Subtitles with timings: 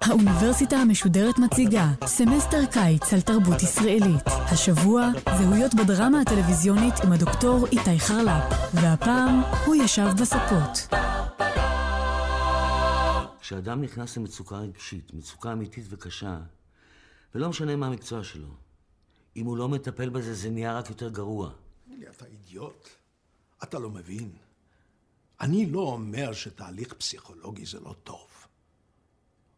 [0.00, 4.26] האוניברסיטה המשודרת מציגה סמסטר קיץ על תרבות ישראלית.
[4.26, 10.94] השבוע, זהויות בדרמה הטלוויזיונית עם הדוקטור איתי חרל"פ, והפעם הוא ישב בספות.
[13.40, 16.38] כשאדם נכנס למצוקה רגשית, מצוקה אמיתית וקשה,
[17.34, 18.48] ולא משנה מה המקצוע שלו,
[19.36, 21.50] אם הוא לא מטפל בזה, זה נהיה רק יותר גרוע.
[22.10, 22.99] אתה אידיוט.
[23.62, 24.32] אתה לא מבין.
[25.40, 28.28] אני לא אומר שתהליך פסיכולוגי זה לא טוב.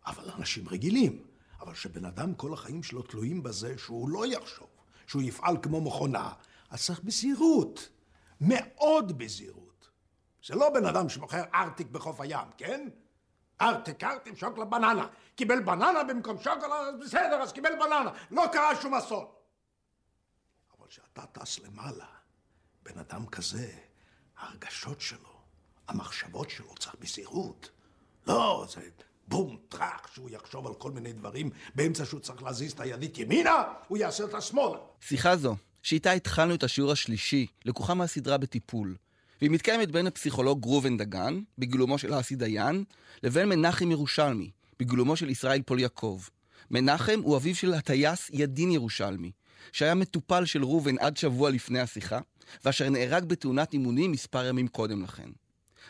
[0.06, 1.32] אבל אנשים רגילים.
[1.62, 4.68] אבל שבן אדם כל החיים שלו תלויים בזה שהוא לא יחשוב,
[5.06, 6.32] שהוא יפעל כמו מכונה,
[6.70, 7.88] אז צריך בזהירות.
[8.40, 9.88] מאוד בזהירות.
[10.46, 12.88] זה לא בן אדם שמוכר ארטיק בחוף הים, כן?
[13.60, 15.06] ארטיק, ארטיק, שוקולד בננה.
[15.34, 18.10] קיבל בננה במקום שוקולד, אז בסדר, אז קיבל בננה.
[18.30, 19.26] לא קרה שום אסון.
[20.78, 22.06] אבל כשאתה טס למעלה,
[22.82, 23.72] בן אדם כזה,
[24.42, 25.32] ההרגשות שלו,
[25.88, 27.70] המחשבות שלו, צריך בזהירות.
[28.26, 28.80] לא, זה
[29.28, 33.62] בום, טראח, שהוא יחשוב על כל מיני דברים, באמצע שהוא צריך להזיז את הידית ימינה,
[33.88, 34.78] הוא יעשה את השמאלה.
[35.00, 38.96] שיחה זו, שאיתה התחלנו את השיעור השלישי, לקוחה מהסדרה בטיפול.
[39.40, 42.84] והיא מתקיימת בין הפסיכולוג ראובן דגן, בגילומו של אסי דיין,
[43.22, 46.20] לבין מנחם ירושלמי, בגילומו של ישראל פול יעקב.
[46.70, 49.30] מנחם הוא אביו של הטייס ידין ירושלמי,
[49.72, 52.20] שהיה מטופל של ראובן עד שבוע לפני השיחה,
[52.64, 55.28] ואשר נהרג בתאונת אימונים מספר ימים קודם לכן.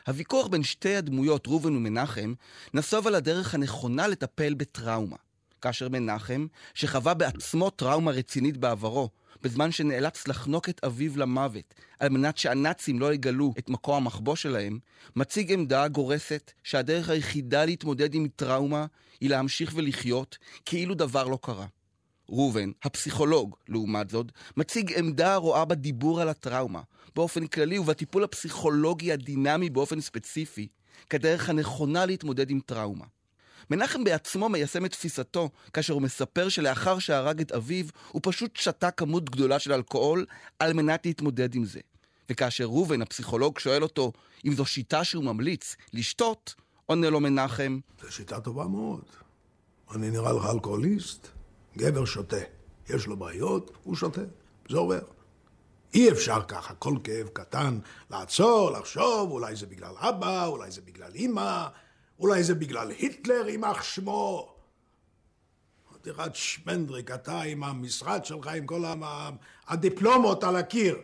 [0.06, 2.34] הוויכוח בין שתי הדמויות, ראובן ומנחם,
[2.75, 5.17] נסוב על הדרך הנכונה לטפל בטראומה.
[5.61, 9.09] כאשר מנחם, שחווה בעצמו טראומה רצינית בעברו,
[9.43, 14.78] בזמן שנאלץ לחנוק את אביו למוות, על מנת שהנאצים לא יגלו את מקום המחבוא שלהם,
[15.17, 18.87] מציג עמדה גורסת שהדרך היחידה להתמודד עם טראומה
[19.20, 21.67] היא להמשיך ולחיות כאילו דבר לא קרה.
[22.33, 26.80] ראובן, הפסיכולוג, לעומת זאת, מציג עמדה הרואה בדיבור על הטראומה,
[27.16, 30.69] באופן כללי ובטיפול הפסיכולוגי הדינמי באופן ספציפי,
[31.10, 33.05] כדרך הנכונה להתמודד עם טראומה.
[33.70, 38.91] מנחם בעצמו מיישם את תפיסתו, כאשר הוא מספר שלאחר שהרג את אביו, הוא פשוט שתה
[38.91, 40.26] כמות גדולה של אלכוהול
[40.59, 41.81] על מנת להתמודד עם זה.
[42.31, 44.12] וכאשר ראובן, הפסיכולוג, שואל אותו
[44.44, 46.54] אם זו שיטה שהוא ממליץ לשתות,
[46.87, 49.04] עונה לו מנחם, זו שיטה טובה מאוד.
[49.94, 51.28] אני נראה לך אלכוהוליסט?
[51.77, 52.37] גבר שותה.
[52.88, 54.21] יש לו בעיות, הוא שותה.
[54.69, 55.00] זה עובר.
[55.94, 57.78] אי אפשר ככה, כל כאב קטן,
[58.10, 61.66] לעצור, לחשוב, אולי זה בגלל אבא, אולי זה בגלל אימא,
[62.19, 64.55] אולי זה בגלל היטלר, יימח שמו.
[65.94, 68.83] חתיכת שמנדריק, אתה עם המשרד שלך, עם כל
[69.66, 70.99] הדיפלומות על הקיר.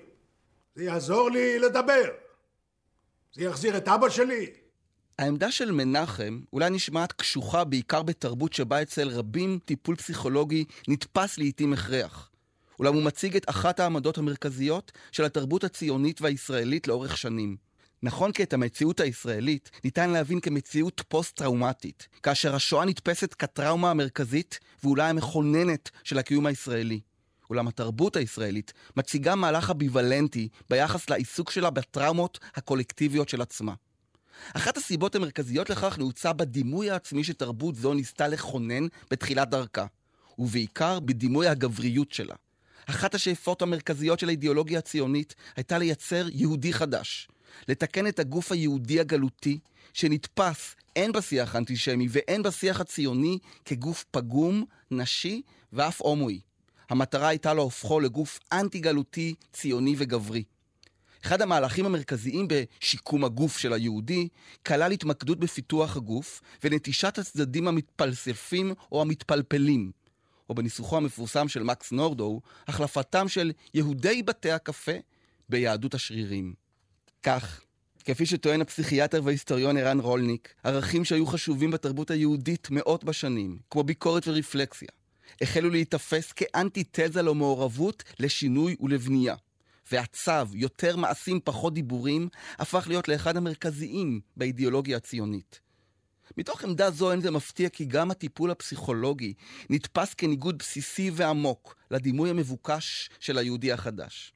[0.74, 2.04] זה יעזור לי לדבר.
[3.34, 4.50] זה יחזיר את אבא שלי.
[5.18, 11.72] העמדה של מנחם אולי נשמעת קשוחה בעיקר בתרבות שבה אצל רבים טיפול פסיכולוגי נתפס לעיתים
[11.72, 12.30] הכרח.
[12.78, 17.56] אולם הוא מציג את אחת העמדות המרכזיות של התרבות הציונית והישראלית לאורך שנים.
[18.02, 25.10] נכון כי את המציאות הישראלית ניתן להבין כמציאות פוסט-טראומטית, כאשר השואה נתפסת כטראומה המרכזית ואולי
[25.10, 27.00] המכוננת של הקיום הישראלי.
[27.50, 33.74] אולם התרבות הישראלית מציגה מהלך אביוולנטי ביחס לעיסוק שלה בטראומות הקולקטיביות של עצמה.
[34.54, 39.86] אחת הסיבות המרכזיות לכך נעוצה בדימוי העצמי שתרבות זו ניסתה לכונן בתחילת דרכה,
[40.38, 42.34] ובעיקר בדימוי הגבריות שלה.
[42.86, 47.28] אחת השאיפות המרכזיות של האידיאולוגיה הציונית הייתה לייצר יהודי חדש,
[47.68, 49.58] לתקן את הגוף היהודי הגלותי,
[49.92, 56.40] שנתפס הן בשיח האנטישמי והן בשיח הציוני כגוף פגום, נשי ואף הומואי.
[56.90, 60.42] המטרה הייתה להופכו לגוף אנטי-גלותי, ציוני וגברי.
[61.28, 64.28] אחד המהלכים המרכזיים בשיקום הגוף של היהודי
[64.66, 69.92] כלל התמקדות בפיתוח הגוף ונטישת הצדדים המתפלספים או המתפלפלים,
[70.48, 74.92] או בניסוחו המפורסם של מקס נורדו, החלפתם של יהודי בתי הקפה
[75.48, 76.54] ביהדות השרירים.
[77.22, 77.60] כך,
[78.04, 84.28] כפי שטוען הפסיכיאטר וההיסטוריון ערן רולניק, ערכים שהיו חשובים בתרבות היהודית מאות בשנים, כמו ביקורת
[84.28, 84.88] ורפלקסיה,
[85.40, 89.34] החלו להיתפס כאנטיתזה למעורבות, לשינוי ולבנייה.
[89.92, 95.60] והצו, יותר מעשים פחות דיבורים, הפך להיות לאחד המרכזיים באידיאולוגיה הציונית.
[96.36, 99.34] מתוך עמדה זו אין זה מפתיע כי גם הטיפול הפסיכולוגי
[99.70, 104.32] נתפס כניגוד בסיסי ועמוק לדימוי המבוקש של היהודי החדש.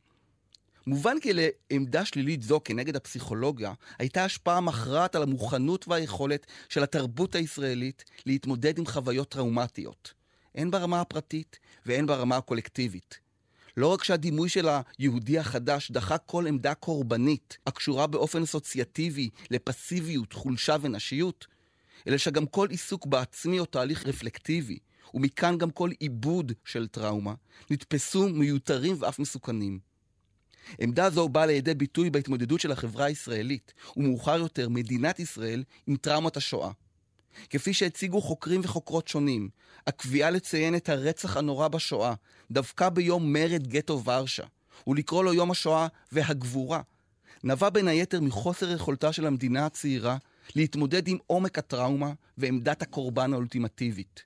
[0.86, 7.34] מובן כי לעמדה שלילית זו כנגד הפסיכולוגיה הייתה השפעה מכרעת על המוכנות והיכולת של התרבות
[7.34, 10.14] הישראלית להתמודד עם חוויות טראומטיות,
[10.54, 13.18] הן ברמה הפרטית והן ברמה הקולקטיבית.
[13.76, 20.76] לא רק שהדימוי של היהודי החדש דחה כל עמדה קורבנית הקשורה באופן אסוציאטיבי לפסיביות, חולשה
[20.80, 21.46] ונשיות,
[22.08, 24.78] אלא שגם כל עיסוק בעצמי או תהליך רפלקטיבי,
[25.14, 27.34] ומכאן גם כל עיבוד של טראומה,
[27.70, 29.78] נתפסו מיותרים ואף מסוכנים.
[30.78, 36.36] עמדה זו באה לידי ביטוי בהתמודדות של החברה הישראלית, ומאוחר יותר מדינת ישראל, עם טראומת
[36.36, 36.70] השואה.
[37.50, 39.48] כפי שהציגו חוקרים וחוקרות שונים,
[39.86, 42.14] הקביעה לציין את הרצח הנורא בשואה,
[42.50, 44.44] דווקא ביום מרד גטו ורשה,
[44.86, 46.80] ולקרוא לו יום השואה והגבורה,
[47.44, 50.16] נבע בין היתר מחוסר יכולתה של המדינה הצעירה
[50.56, 54.22] להתמודד עם עומק הטראומה ועמדת הקורבן האולטימטיבית.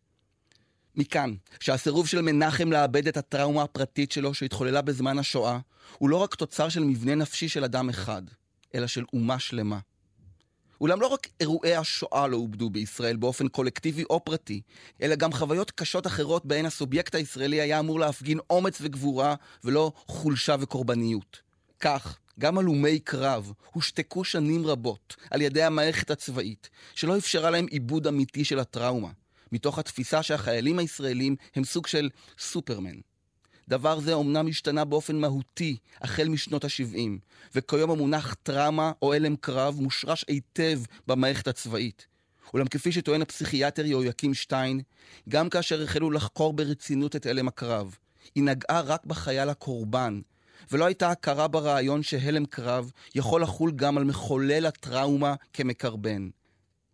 [0.96, 5.58] מכאן, שהסירוב של מנחם לאבד את הטראומה הפרטית שלו שהתחוללה בזמן השואה,
[5.98, 8.22] הוא לא רק תוצר של מבנה נפשי של אדם אחד,
[8.74, 9.78] אלא של אומה שלמה.
[10.80, 14.60] אולם לא רק אירועי השואה לא עובדו בישראל באופן קולקטיבי או פרטי,
[15.02, 19.34] אלא גם חוויות קשות אחרות בהן הסובייקט הישראלי היה אמור להפגין אומץ וגבורה,
[19.64, 21.40] ולא חולשה וקורבניות.
[21.80, 28.06] כך, גם הלומי קרב הושתקו שנים רבות על ידי המערכת הצבאית, שלא אפשרה להם עיבוד
[28.06, 29.10] אמיתי של הטראומה,
[29.52, 32.96] מתוך התפיסה שהחיילים הישראלים הם סוג של סופרמן.
[33.68, 36.98] דבר זה אומנם השתנה באופן מהותי החל משנות ה-70,
[37.54, 42.06] וכיום המונח טראומה או הלם קרב מושרש היטב במערכת הצבאית.
[42.54, 44.80] אולם כפי שטוען הפסיכיאטר יהויקים שטיין,
[45.28, 47.96] גם כאשר החלו לחקור ברצינות את הלם הקרב,
[48.34, 50.20] היא נגעה רק בחייל הקורבן,
[50.72, 56.28] ולא הייתה הכרה ברעיון שהלם קרב יכול לחול גם על מחולל הטראומה כמקרבן.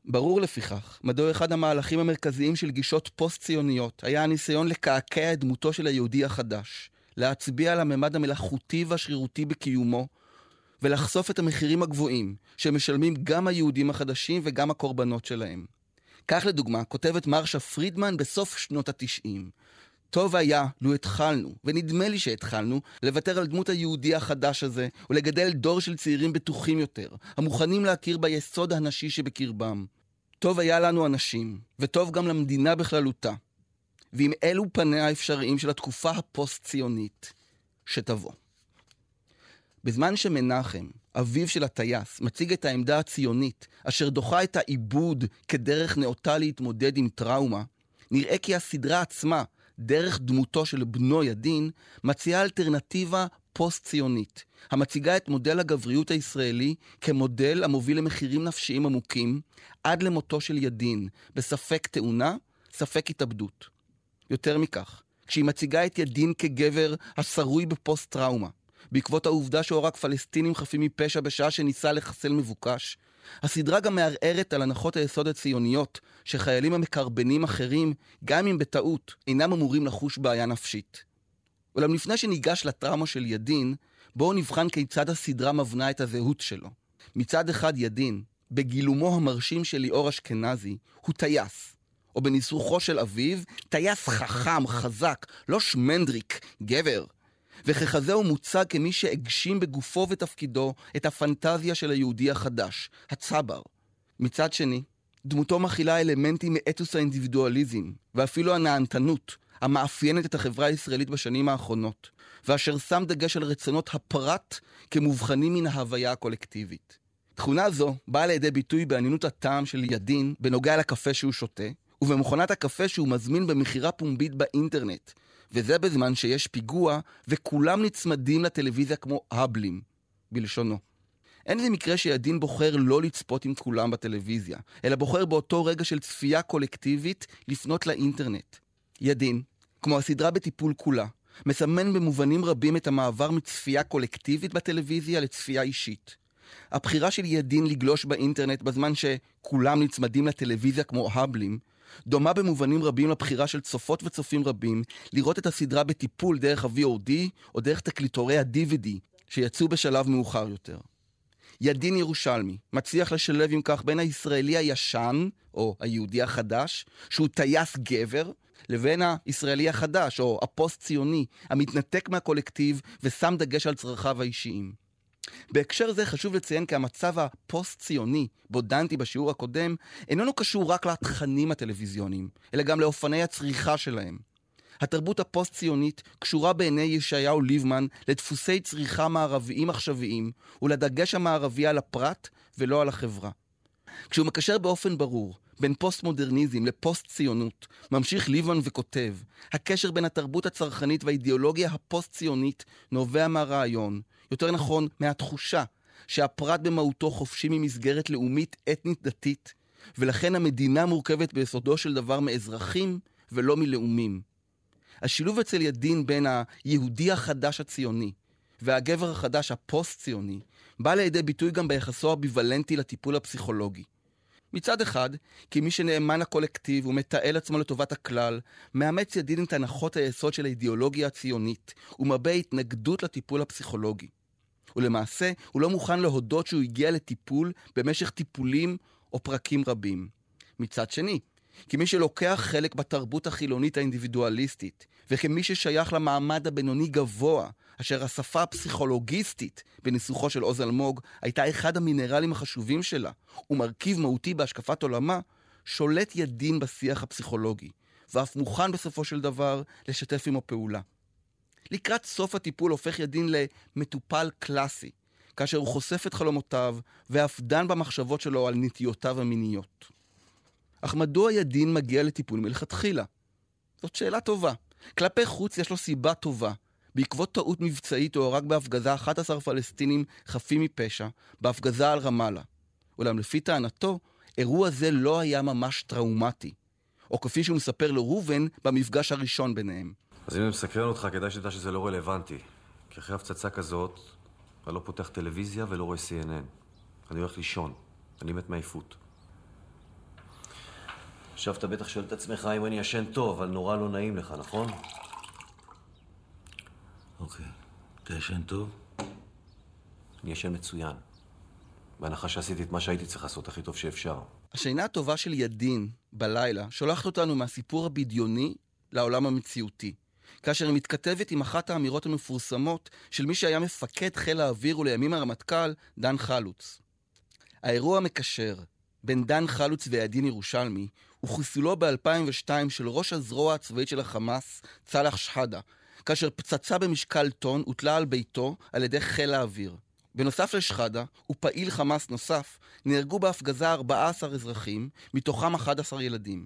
[0.04, 5.87] ברור לפיכך, מדוע אחד המהלכים המרכזיים של גישות פוסט-ציוניות היה הניסיון לקעקע את דמותו של
[5.87, 10.08] היהודי החדש, להצביע על הממד המלאכותי והשרירותי בקיומו,
[10.82, 15.66] ולחשוף את המחירים הגבוהים שמשלמים גם היהודים החדשים וגם הקורבנות שלהם.
[16.28, 19.50] כך לדוגמה, כותבת מרשה פרידמן בסוף שנות התשעים,
[20.12, 25.81] טוב היה לו התחלנו, ונדמה לי שהתחלנו, לוותר על דמות היהודי החדש הזה, ולגדל דור
[25.81, 29.85] של צעירים בטוחים יותר, המוכנים להכיר ביסוד הנשי שבקרבם.
[30.38, 33.32] טוב היה לנו אנשים, וטוב גם למדינה בכללותה.
[34.12, 37.32] ועם אלו פניה האפשריים של התקופה הפוסט-ציונית
[37.87, 38.32] שתבוא.
[39.85, 46.38] בזמן שמנחם, אביו של הטייס, מציג את העמדה הציונית, אשר דוחה את העיבוד כדרך נאותה
[46.38, 47.62] להתמודד עם טראומה,
[48.11, 49.44] נראה כי הסדרה עצמה
[49.79, 51.71] דרך דמותו של בנו ידין,
[52.05, 59.41] מציעה אלטרנטיבה פוסט-ציונית, המציגה את מודל הגבריות הישראלי כמודל המוביל למחירים נפשיים עמוקים,
[59.85, 62.37] עד למותו של ידין, בספק תאונה,
[62.73, 63.67] ספק התאבדות.
[64.31, 68.49] יותר מכך, כשהיא מציגה את ידין כגבר השרוי בפוסט-טראומה,
[68.93, 72.97] בעקבות העובדה שהוא הרג פלסטינים חפים מפשע בשעה שניסה לחסל מבוקש,
[73.43, 79.87] הסדרה גם מערערת על הנחות היסוד הציוניות, שחיילים המקרבנים אחרים, גם אם בטעות, אינם אמורים
[79.87, 81.05] לחוש בעיה נפשית.
[81.77, 83.75] אולם לפני שניגש לטראומה של ידין,
[84.17, 86.69] בואו נבחן כיצד הסדרה מבנה את הזהות שלו.
[87.17, 91.77] מצד אחד ידין, בגילומו המרשים של ליאור אשכנזי, הוא טייס.
[92.17, 93.39] או בניסוחו של אביו,
[93.69, 97.05] טייס חכם, חזק, לא שמנדריק, גבר.
[97.67, 103.62] וככזה הוא מוצג כמי שהגשים בגופו ותפקידו את הפנטזיה של היהודי החדש, הצבר.
[104.20, 104.82] מצד שני,
[105.26, 112.11] דמותו מכילה אלמנטים מאתוס האינדיבידואליזם, ואפילו הנהנתנות, המאפיינת את החברה הישראלית בשנים האחרונות,
[112.49, 114.59] ואשר שם דגש על רצונות הפרט
[114.91, 116.99] כמובחנים מן ההוויה הקולקטיבית.
[117.35, 121.69] תכונה זו באה לידי ביטוי בעניינות הטעם של ידין בנוגע לקפה שהוא שותה,
[122.03, 125.11] ובמכונת הקפה שהוא מזמין במכירה פומבית באינטרנט,
[125.52, 129.81] וזה בזמן שיש פיגוע וכולם נצמדים לטלוויזיה כמו האבלים,
[130.32, 130.78] בלשונו.
[131.46, 135.99] אין זה מקרה שידין בוחר לא לצפות עם כולם בטלוויזיה, אלא בוחר באותו רגע של
[135.99, 138.56] צפייה קולקטיבית לפנות לאינטרנט.
[139.00, 139.42] ידין,
[139.82, 141.06] כמו הסדרה בטיפול כולה,
[141.47, 146.16] מסמן במובנים רבים את המעבר מצפייה קולקטיבית בטלוויזיה לצפייה אישית.
[146.73, 151.59] הבחירה של ידין לגלוש באינטרנט בזמן שכולם נצמדים לטלוויזיה כמו האבלים,
[152.06, 154.82] דומה במובנים רבים לבחירה של צופות וצופים רבים
[155.12, 157.12] לראות את הסדרה בטיפול דרך ה-VOD
[157.54, 158.88] או דרך תקליטורי ה-DVD
[159.28, 160.78] שיצאו בשלב מאוחר יותר.
[161.61, 168.30] ידין ירושלמי מצליח לשלב עם כך בין הישראלי הישן, או היהודי החדש, שהוא טייס גבר,
[168.68, 174.82] לבין הישראלי החדש, או הפוסט-ציוני, המתנתק מהקולקטיב ושם דגש על צרכיו האישיים.
[175.50, 179.76] בהקשר זה חשוב לציין כי המצב הפוסט-ציוני, בו דנתי בשיעור הקודם,
[180.09, 184.19] איננו קשור רק לתכנים הטלוויזיוניים, אלא גם לאופני הצריכה שלהם.
[184.81, 192.83] התרבות הפוסט-ציונית קשורה בעיני ישעיהו ליבמן לדפוסי צריכה מערביים עכשוויים ולדגש המערבי על הפרט ולא
[192.83, 193.31] על החברה.
[194.11, 199.14] כשהוא מקשר באופן ברור בין פוסט-מודרניזם לפוסט-ציונות, ממשיך ליבמן וכותב,
[199.52, 204.00] הקשר בין התרבות הצרכנית והאידיאולוגיה הפוסט-ציונית נובע מהרעיון
[204.33, 205.65] יותר נכון, מהתחושה
[206.07, 209.55] שהפרט במהותו חופשי ממסגרת לאומית אתנית דתית,
[209.99, 212.99] ולכן המדינה מורכבת ביסודו של דבר מאזרחים
[213.33, 214.21] ולא מלאומים.
[215.03, 216.27] השילוב אצל ידין בין
[216.65, 218.12] היהודי החדש הציוני
[218.62, 220.41] והגבר החדש הפוסט-ציוני
[220.81, 223.85] בא לידי ביטוי גם ביחסו הביוולנטי לטיפול הפסיכולוגי.
[224.53, 225.11] מצד אחד,
[225.51, 228.41] כי מי שנאמן לקולקטיב ומתעל עצמו לטובת הכלל,
[228.75, 234.09] מאמץ ידין את הנחות היסוד של האידיאולוגיה הציונית, ומביע התנגדות לטיפול הפסיכולוגי.
[234.76, 238.76] ולמעשה, הוא לא מוכן להודות שהוא הגיע לטיפול במשך טיפולים
[239.12, 240.09] או פרקים רבים.
[240.59, 241.21] מצד שני,
[241.69, 247.50] כמי שלוקח חלק בתרבות החילונית האינדיבידואליסטית, וכמי ששייך למעמד הבינוני גבוה,
[247.81, 253.11] אשר השפה הפסיכולוגיסטית בניסוחו של עוז אלמוג הייתה אחד המינרלים החשובים שלה,
[253.50, 255.21] ומרכיב מהותי בהשקפת עולמה,
[255.64, 257.71] שולט ידין בשיח הפסיכולוגי,
[258.14, 260.81] ואף מוכן בסופו של דבר לשתף עמו פעולה.
[261.71, 263.28] לקראת סוף הטיפול הופך ידין
[263.76, 264.90] למטופל קלאסי,
[265.37, 266.78] כאשר הוא חושף את חלומותיו,
[267.11, 269.85] ואף דן במחשבות שלו על נטיותיו המיניות.
[270.81, 273.04] אך מדוע ידין מגיע לטיפול מלכתחילה?
[273.83, 274.52] זאת שאלה טובה.
[274.99, 276.52] כלפי חוץ יש לו סיבה טובה.
[276.95, 281.09] בעקבות טעות מבצעית הוא הרג בהפגזה 11 פלסטינים חפים מפשע,
[281.40, 282.42] בהפגזה על רמאללה.
[282.99, 283.99] אולם לפי טענתו,
[284.38, 286.54] אירוע זה לא היה ממש טראומטי.
[287.11, 289.92] או כפי שהוא מספר לראובן במפגש הראשון ביניהם.
[290.26, 292.38] אז אם זה מסקרן אותך, כדאי שתדע שזה לא רלוונטי.
[292.91, 294.00] כי אחרי הפצצה כזאת,
[294.67, 296.45] אני לא פותח טלוויזיה ולא רואה CNN.
[297.11, 297.73] אני הולך לישון.
[298.23, 298.95] אני מת מעייפות.
[301.33, 304.35] עכשיו אתה בטח שואל את עצמך אם אני ישן טוב, אבל נורא לא נעים לך,
[304.38, 304.69] נכון?
[307.21, 307.47] אוקיי.
[308.05, 308.71] אתה ישן טוב?
[310.25, 310.97] אני ישן מצוין.
[312.00, 314.21] בהנחה שעשיתי את מה שהייתי צריך לעשות הכי טוב שאפשר.
[314.55, 318.55] השינה הטובה של ידין בלילה שולחת אותנו מהסיפור הבדיוני
[318.93, 319.95] לעולם המציאותי.
[320.43, 325.73] כאשר היא מתכתבת עם אחת האמירות המפורסמות של מי שהיה מפקד חיל האוויר ולימים הרמטכ"ל,
[325.99, 326.79] דן חלוץ.
[327.62, 328.57] האירוע המקשר
[329.05, 330.89] בין דן חלוץ וידין ירושלמי
[331.21, 335.61] הוא חיסולו ב-2002 של ראש הזרוע הצבאית של החמאס, צלח שחאדה,
[336.07, 339.77] כאשר פצצה במשקל טון הוטלה על ביתו על ידי חיל האוויר.
[340.15, 346.45] בנוסף לשחאדה, ופעיל חמאס נוסף, נהרגו בהפגזה 14 אזרחים, מתוכם 11 ילדים.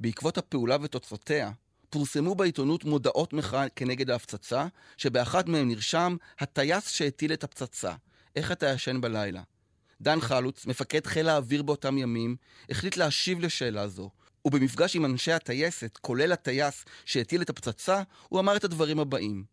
[0.00, 1.50] בעקבות הפעולה ותוצאותיה,
[1.90, 4.66] פורסמו בעיתונות מודעות מחאה כנגד ההפצצה,
[4.96, 7.94] שבאחת מהן נרשם הטייס שהטיל את הפצצה,
[8.36, 9.42] איך אתה ישן בלילה.
[10.00, 12.36] דן חלוץ, מפקד חיל האוויר באותם ימים,
[12.70, 14.10] החליט להשיב לשאלה זו,
[14.44, 19.44] ובמפגש עם אנשי הטייסת, כולל הטייס שהטיל את הפצצה, הוא אמר את הדברים הבאים: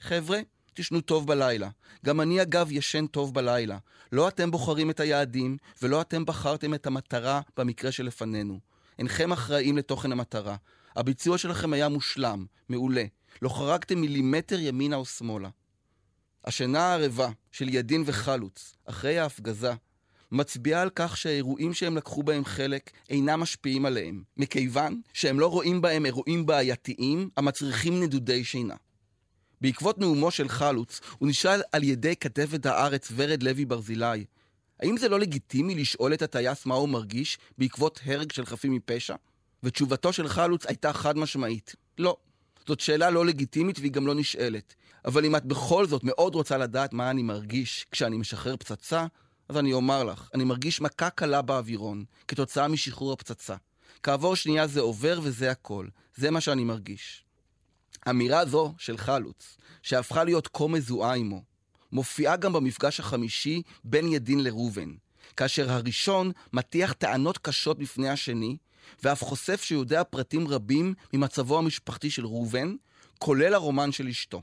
[0.00, 0.40] חבר'ה,
[0.74, 1.68] תשנו טוב בלילה.
[2.04, 3.78] גם אני אגב ישן טוב בלילה.
[4.12, 8.60] לא אתם בוחרים את היעדים, ולא אתם בחרתם את המטרה במקרה שלפנינו.
[8.98, 10.56] אינכם אחראים לתוכן המטרה.
[10.96, 13.04] הביצוע שלכם היה מושלם, מעולה.
[13.42, 15.48] לא חרגתם מילימטר ימינה או שמאלה.
[16.44, 19.72] השינה הערבה של ידין וחלוץ, אחרי ההפגזה,
[20.32, 25.80] מצביעה על כך שהאירועים שהם לקחו בהם חלק אינם משפיעים עליהם, מכיוון שהם לא רואים
[25.80, 28.74] בהם אירועים בעייתיים המצריכים נדודי שינה.
[29.60, 34.24] בעקבות נאומו של חלוץ, הוא נשאל על ידי כתבת הארץ ורד לוי ברזילי,
[34.80, 39.14] האם זה לא לגיטימי לשאול את הטייס מה הוא מרגיש בעקבות הרג של חפים מפשע?
[39.64, 42.16] ותשובתו של חלוץ הייתה חד משמעית, לא.
[42.66, 44.74] זאת שאלה לא לגיטימית והיא גם לא נשאלת.
[45.04, 49.06] אבל אם את בכל זאת מאוד רוצה לדעת מה אני מרגיש כשאני משחרר פצצה,
[49.48, 53.56] אז אני אומר לך, אני מרגיש מכה קלה באווירון, כתוצאה משחרור הפצצה.
[54.02, 55.86] כעבור שנייה זה עובר וזה הכל.
[56.16, 57.24] זה מה שאני מרגיש.
[58.10, 61.42] אמירה זו של חלוץ, שהפכה להיות כה מזוהה עמו,
[61.92, 64.94] מופיעה גם במפגש החמישי בין ידין לראובן,
[65.36, 68.56] כאשר הראשון מטיח טענות קשות בפני השני,
[69.02, 72.74] ואף חושף שיודע פרטים רבים ממצבו המשפחתי של ראובן,
[73.18, 74.42] כולל הרומן של אשתו.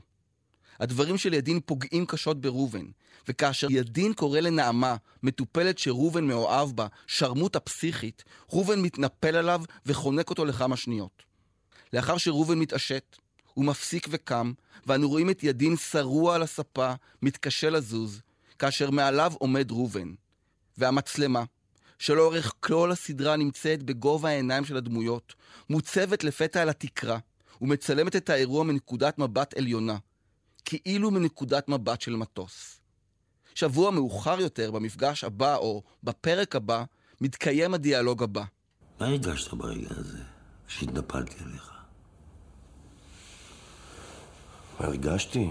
[0.80, 2.86] הדברים של ידין פוגעים קשות בראובן,
[3.28, 10.44] וכאשר ידין קורא לנעמה, מטופלת שראובן מאוהב בה, שרמוטה פסיכית, ראובן מתנפל עליו וחונק אותו
[10.44, 11.22] לכמה שניות.
[11.92, 13.16] לאחר שראובן מתעשת,
[13.54, 14.52] הוא מפסיק וקם,
[14.86, 18.20] ואנו רואים את ידין שרוע על הספה, מתקשה לזוז,
[18.58, 20.12] כאשר מעליו עומד ראובן.
[20.78, 21.44] והמצלמה,
[22.02, 25.34] שלאורך כל הסדרה נמצאת בגובה העיניים של הדמויות,
[25.70, 27.18] מוצבת לפתע על התקרה,
[27.60, 29.96] ומצלמת את האירוע מנקודת מבט עליונה,
[30.64, 32.80] כאילו מנקודת מבט של מטוס.
[33.54, 36.84] שבוע מאוחר יותר, במפגש הבא או בפרק הבא,
[37.20, 38.44] מתקיים הדיאלוג הבא.
[39.00, 40.18] מה הרגשת ברגע הזה,
[40.68, 41.72] כשהתנפלתי עליך?
[44.80, 45.50] מה הרגשתי?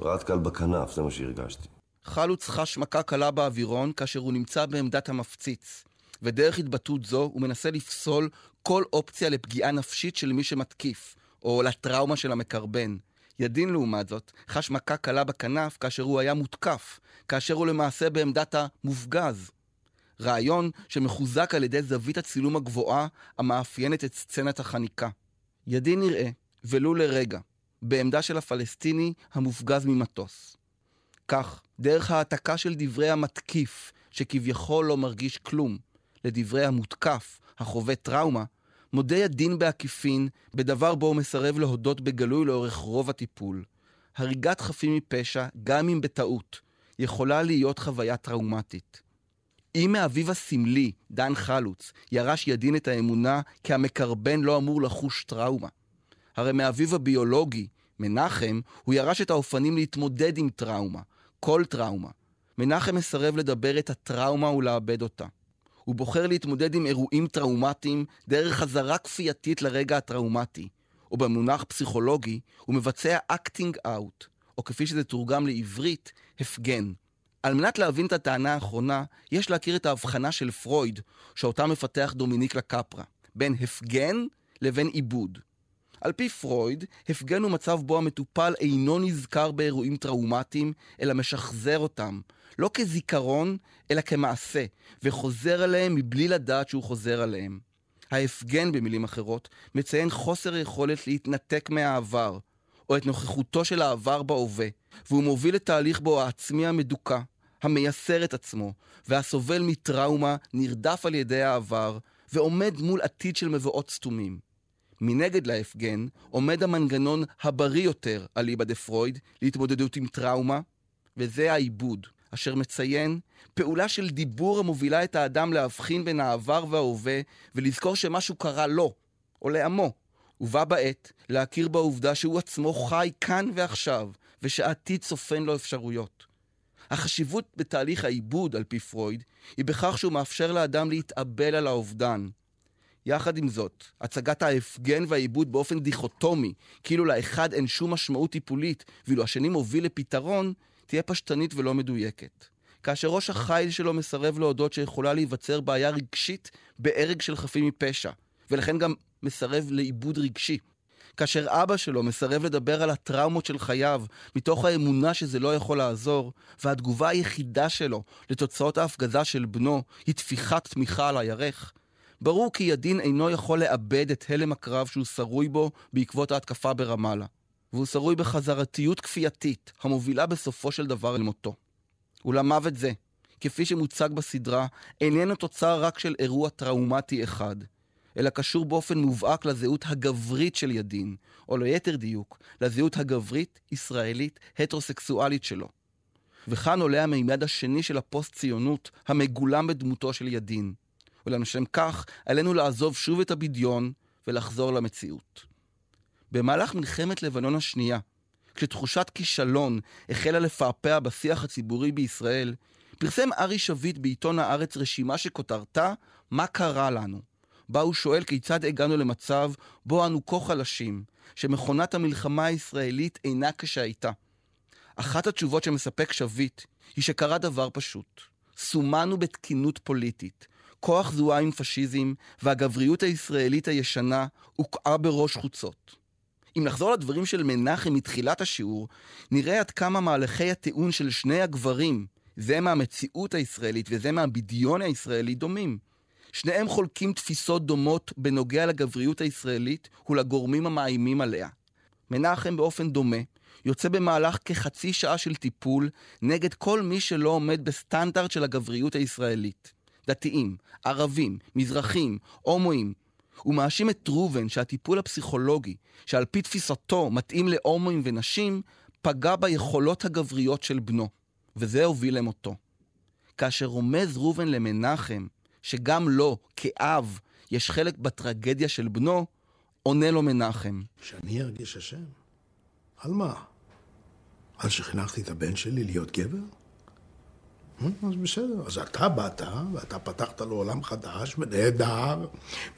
[0.00, 1.71] רעד קל בכנף, זה מה שהרגשתי.
[2.04, 5.84] חלוץ חש מכה קלה באווירון כאשר הוא נמצא בעמדת המפציץ,
[6.22, 8.28] ודרך התבטאות זו הוא מנסה לפסול
[8.62, 12.96] כל אופציה לפגיעה נפשית של מי שמתקיף, או לטראומה של המקרבן.
[13.38, 18.54] ידין, לעומת זאת, חש מכה קלה בכנף כאשר הוא היה מותקף, כאשר הוא למעשה בעמדת
[18.54, 19.50] המופגז.
[20.20, 23.06] רעיון שמחוזק על ידי זווית הצילום הגבוהה
[23.38, 25.08] המאפיינת את סצנת החניקה.
[25.66, 26.30] ידין נראה,
[26.64, 27.40] ולו לרגע,
[27.82, 30.56] בעמדה של הפלסטיני המופגז ממטוס.
[31.28, 35.78] כך, דרך העתקה של דברי המתקיף, שכביכול לא מרגיש כלום,
[36.24, 38.44] לדברי המותקף, החווה טראומה,
[38.92, 43.64] מודה הדין בעקיפין בדבר בו הוא מסרב להודות בגלוי לאורך רוב הטיפול.
[44.16, 46.60] הריגת חפים מפשע, גם אם בטעות,
[46.98, 49.02] יכולה להיות חוויה טראומטית.
[49.74, 55.68] אם מאביו הסמלי, דן חלוץ, ירש ידין את האמונה כי המקרבן לא אמור לחוש טראומה.
[56.36, 57.66] הרי מאביו הביולוגי,
[57.98, 61.00] מנחם, הוא ירש את האופנים להתמודד עם טראומה,
[61.44, 62.08] כל טראומה.
[62.58, 65.26] מנחם מסרב לדבר את הטראומה ולאבד אותה.
[65.84, 70.68] הוא בוחר להתמודד עם אירועים טראומטיים דרך חזרה כפייתית לרגע הטראומטי,
[71.10, 74.24] או במונח פסיכולוגי, הוא מבצע acting out,
[74.58, 76.92] או כפי שזה תורגם לעברית, הפגן.
[77.42, 81.00] על מנת להבין את הטענה האחרונה, יש להכיר את ההבחנה של פרויד,
[81.34, 84.26] שאותה מפתח דומיניק לקפרה, בין הפגן
[84.60, 85.38] לבין עיבוד.
[86.02, 92.20] על פי פרויד, הפגן הוא מצב בו המטופל אינו נזכר באירועים טראומטיים, אלא משחזר אותם,
[92.58, 93.56] לא כזיכרון,
[93.90, 94.64] אלא כמעשה,
[95.02, 97.58] וחוזר עליהם מבלי לדעת שהוא חוזר עליהם.
[98.10, 102.38] ההפגן, במילים אחרות, מציין חוסר יכולת להתנתק מהעבר,
[102.88, 104.68] או את נוכחותו של העבר בהווה,
[105.10, 107.18] והוא מוביל לתהליך בו העצמי המדוכא,
[107.62, 108.72] המייסר את עצמו,
[109.08, 111.98] והסובל מטראומה, נרדף על ידי העבר,
[112.32, 114.51] ועומד מול עתיד של מבואות סתומים.
[115.04, 120.60] מנגד להפגן עומד המנגנון הבריא יותר, אליבא דה פרויד, להתמודדות עם טראומה,
[121.16, 123.20] וזה העיבוד, אשר מציין
[123.54, 127.20] פעולה של דיבור המובילה את האדם להבחין בין העבר וההווה,
[127.54, 128.94] ולזכור שמשהו קרה לו,
[129.42, 129.92] או לעמו,
[130.40, 134.10] ובה בעת להכיר בעובדה שהוא עצמו חי כאן ועכשיו,
[134.42, 136.26] ושעתיד צופן לו אפשרויות.
[136.90, 139.22] החשיבות בתהליך העיבוד, על פי פרויד,
[139.56, 142.28] היא בכך שהוא מאפשר לאדם להתאבל על האובדן.
[143.06, 146.52] יחד עם זאת, הצגת ההפגן והעיבוד באופן דיכוטומי,
[146.84, 150.52] כאילו לאחד אין שום משמעות טיפולית, ואילו השני מוביל לפתרון,
[150.86, 152.44] תהיה פשטנית ולא מדויקת.
[152.82, 158.10] כאשר ראש החיל שלו מסרב להודות שיכולה להיווצר בעיה רגשית בהרג של חפים מפשע,
[158.50, 160.58] ולכן גם מסרב לעיבוד רגשי.
[161.16, 164.04] כאשר אבא שלו מסרב לדבר על הטראומות של חייו,
[164.36, 166.32] מתוך האמונה שזה לא יכול לעזור,
[166.64, 171.72] והתגובה היחידה שלו לתוצאות ההפגזה של בנו היא טפיחת תמיכה על הירך,
[172.22, 177.26] ברור כי ידין אינו יכול לאבד את הלם הקרב שהוא שרוי בו בעקבות ההתקפה ברמאללה.
[177.72, 181.54] והוא שרוי בחזרתיות כפייתית, המובילה בסופו של דבר אל מותו.
[182.24, 182.92] אולם מוות זה,
[183.40, 184.66] כפי שמוצג בסדרה,
[185.00, 187.56] איננו תוצר רק של אירוע טראומטי אחד,
[188.16, 191.16] אלא קשור באופן מובהק לזהות הגברית של ידין,
[191.48, 195.68] או ליתר דיוק, לזהות הגברית-ישראלית הטרוסקסואלית שלו.
[196.48, 200.74] וכאן עולה המימד השני של הפוסט-ציונות, המגולם בדמותו של ידין.
[201.26, 203.92] ולשם כך, עלינו לעזוב שוב את הבדיון
[204.26, 205.42] ולחזור למציאות.
[206.32, 207.98] במהלך מלחמת לבנון השנייה,
[208.54, 212.54] כשתחושת כישלון החלה לפעפע בשיח הציבורי בישראל,
[212.98, 215.92] פרסם ארי שביט בעיתון הארץ רשימה שכותרתה
[216.30, 217.20] "מה קרה לנו?"
[217.68, 219.52] בה הוא שואל כיצד הגענו למצב
[219.86, 221.04] בו אנו כה חלשים,
[221.34, 224.10] שמכונת המלחמה הישראלית אינה כשהייתה.
[224.96, 226.62] אחת התשובות שמספק שביט
[226.96, 228.20] היא שקרה דבר פשוט.
[228.56, 230.46] סומנו בתקינות פוליטית.
[230.82, 235.96] כוח זוהה עם פשיזם, והגבריות הישראלית הישנה הוקעה בראש חוצות.
[236.56, 238.88] אם נחזור לדברים של מנחם מתחילת השיעור,
[239.30, 245.78] נראה עד כמה מהלכי הטיעון של שני הגברים, זה מהמציאות הישראלית וזה מהבדיון הישראלי, דומים.
[246.32, 251.48] שניהם חולקים תפיסות דומות בנוגע לגבריות הישראלית ולגורמים המאיימים עליה.
[252.10, 253.16] מנחם באופן דומה
[253.64, 255.90] יוצא במהלך כחצי שעה של טיפול
[256.22, 259.81] נגד כל מי שלא עומד בסטנדרט של הגבריות הישראלית.
[260.06, 262.92] דתיים, ערבים, מזרחים, הומואים.
[263.42, 268.62] הוא מאשים את ראובן שהטיפול הפסיכולוגי, שעל פי תפיסתו מתאים להומואים ונשים,
[269.02, 271.08] פגע ביכולות הגבריות של בנו,
[271.56, 272.54] וזה הוביל למותו.
[273.38, 275.26] כאשר רומז ראובן למנחם,
[275.62, 277.18] שגם לו, כאב,
[277.50, 279.26] יש חלק בטרגדיה של בנו,
[279.82, 280.82] עונה לו מנחם.
[281.02, 282.04] שאני ארגיש אשם?
[282.96, 283.34] על מה?
[284.58, 286.38] על שחינכתי את הבן שלי להיות גבר?
[288.08, 289.42] אז בסדר, אז אתה באת,
[289.72, 292.26] ואתה פתחת לו עולם חדש ונהדר,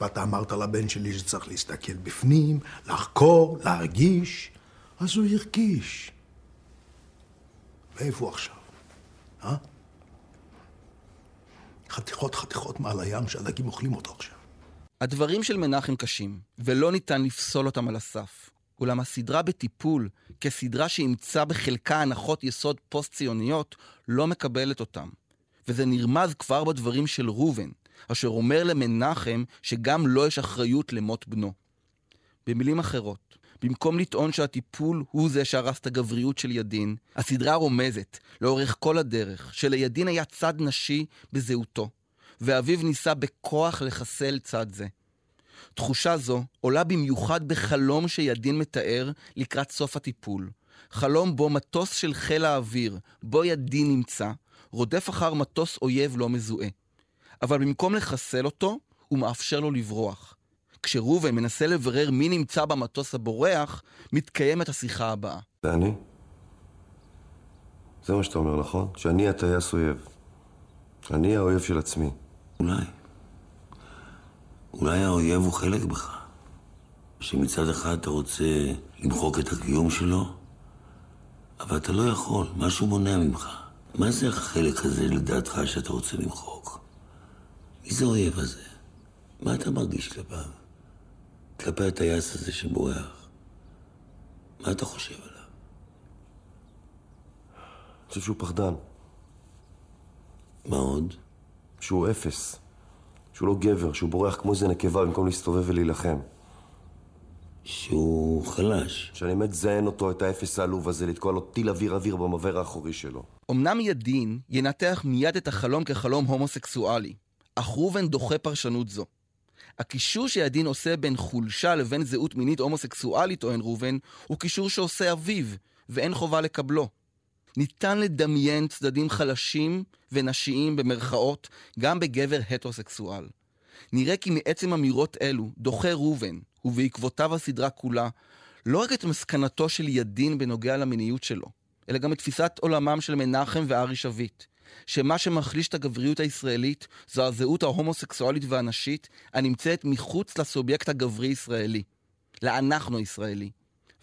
[0.00, 4.50] ואתה אמרת לבן שלי שצריך להסתכל בפנים, לחקור, להרגיש,
[5.00, 6.12] אז הוא הרגיש.
[7.96, 8.54] ואיפה הוא עכשיו?
[9.44, 9.56] אה?
[11.90, 14.34] חתיכות חתיכות מעל הים שהדגים אוכלים אותו עכשיו.
[15.00, 18.50] הדברים של מנחם קשים, ולא ניתן לפסול אותם על הסף.
[18.80, 20.08] אולם הסדרה בטיפול,
[20.40, 23.76] כסדרה שאימצה בחלקה הנחות יסוד פוסט-ציוניות,
[24.08, 25.08] לא מקבלת אותם.
[25.68, 27.70] וזה נרמז כבר בדברים של ראובן,
[28.12, 31.52] אשר אומר למנחם שגם לו יש אחריות למות בנו.
[32.46, 38.76] במילים אחרות, במקום לטעון שהטיפול הוא זה שהרס את הגבריות של ידין, הסדרה רומזת, לאורך
[38.78, 41.90] כל הדרך, שלידין היה צד נשי בזהותו,
[42.40, 44.86] ואביו ניסה בכוח לחסל צד זה.
[45.74, 50.50] תחושה זו עולה במיוחד בחלום שידין מתאר לקראת סוף הטיפול.
[50.90, 54.30] חלום בו מטוס של חיל האוויר, בו ידין נמצא,
[54.70, 56.68] רודף אחר מטוס אויב לא מזוהה.
[57.42, 60.34] אבל במקום לחסל אותו, הוא מאפשר לו לברוח.
[60.82, 63.82] כשראובן מנסה לברר מי נמצא במטוס הבורח,
[64.12, 65.38] מתקיימת השיחה הבאה.
[65.62, 65.92] זה אני?
[68.04, 68.88] זה מה שאתה אומר, נכון?
[68.96, 70.06] שאני הטייס אויב.
[71.10, 72.10] אני האויב של עצמי.
[72.60, 72.82] אולי.
[74.80, 76.18] אולי האויב הוא חלק בך.
[77.20, 78.44] שמצד אחד אתה רוצה
[78.98, 80.34] למחוק את הקיום שלו,
[81.60, 83.48] אבל אתה לא יכול, משהו מונע ממך.
[83.94, 86.80] מה זה החלק הזה לדעתך שאתה רוצה למחוק?
[87.84, 88.62] מי זה האויב הזה?
[89.40, 90.44] מה אתה מרגיש כלפיו?
[91.60, 93.28] כלפי הטייס הזה שבורח?
[94.60, 95.44] מה אתה חושב עליו?
[97.56, 98.74] אני חושב שהוא פחדן,
[100.64, 101.14] מה עוד?
[101.80, 102.56] שהוא אפס,
[103.34, 106.16] שהוא לא גבר, שהוא בורח כמו איזה נקבה במקום להסתובב ולהילחם.
[107.64, 109.10] שהוא חלש.
[109.14, 112.92] שאני באמת זיין אותו, את האפס העלוב הזה, לתקוע לו טיל אוויר אוויר במבער האחורי
[112.92, 113.22] שלו.
[113.50, 117.14] אמנם ידין ינתח מיד את החלום כחלום הומוסקסואלי,
[117.54, 119.04] אך ראובן דוחה פרשנות זו.
[119.78, 125.46] הקישור שידין עושה בין חולשה לבין זהות מינית הומוסקסואלית, טוען ראובן, הוא קישור שעושה אביו,
[125.88, 126.88] ואין חובה לקבלו.
[127.56, 133.28] ניתן לדמיין צדדים חלשים ונשיים במרכאות גם בגבר הטרוסקסואל.
[133.92, 138.08] נראה כי מעצם אמירות אלו דוחה ראובן, ובעקבותיו הסדרה כולה,
[138.66, 141.46] לא רק את מסקנתו של ידין בנוגע למיניות שלו,
[141.88, 144.44] אלא גם את תפיסת עולמם של מנחם וארי שביט,
[144.86, 151.82] שמה שמחליש את הגבריות הישראלית זו הזהות ההומוסקסואלית והנשית הנמצאת מחוץ לסובייקט הגברי-ישראלי,
[152.42, 153.50] לאנחנו ישראלי.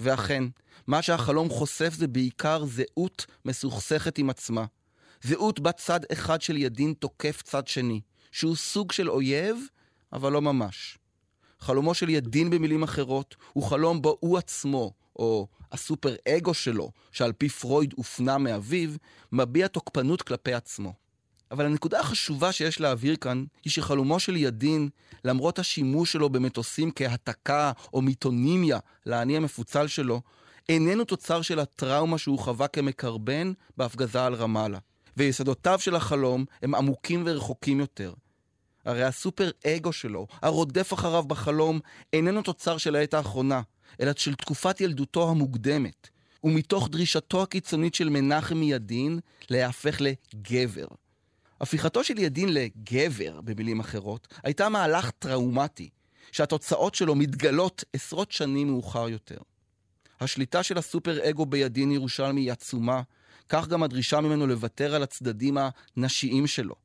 [0.01, 0.43] ואכן,
[0.87, 4.65] מה שהחלום חושף זה בעיקר זהות מסוכסכת עם עצמה.
[5.23, 9.57] זהות בת צד אחד של ידין תוקף צד שני, שהוא סוג של אויב,
[10.13, 10.97] אבל לא ממש.
[11.59, 17.33] חלומו של ידין במילים אחרות, הוא חלום בו הוא עצמו, או הסופר אגו שלו, שעל
[17.33, 18.89] פי פרויד הופנה מאביו,
[19.31, 20.93] מביע תוקפנות כלפי עצמו.
[21.51, 24.89] אבל הנקודה החשובה שיש להבהיר כאן, היא שחלומו של ידין,
[25.25, 30.21] למרות השימוש שלו במטוסים כהתקה או מיתונימיה לאני המפוצל שלו,
[30.69, 34.77] איננו תוצר של הטראומה שהוא חווה כמקרבן בהפגזה על רמאללה.
[35.17, 38.13] ויסודותיו של החלום הם עמוקים ורחוקים יותר.
[38.85, 41.79] הרי הסופר אגו שלו, הרודף אחריו בחלום,
[42.13, 43.61] איננו תוצר של העת האחרונה,
[44.01, 46.09] אלא של תקופת ילדותו המוקדמת,
[46.43, 50.85] ומתוך דרישתו הקיצונית של מנחם מידין להיהפך לגבר.
[51.61, 55.89] הפיכתו של ידין לגבר, במילים אחרות, הייתה מהלך טראומטי,
[56.31, 59.37] שהתוצאות שלו מתגלות עשרות שנים מאוחר יותר.
[60.19, 63.01] השליטה של הסופר אגו בידין ירושלמי היא עצומה,
[63.49, 65.57] כך גם הדרישה ממנו לוותר על הצדדים
[65.97, 66.75] הנשיים שלו.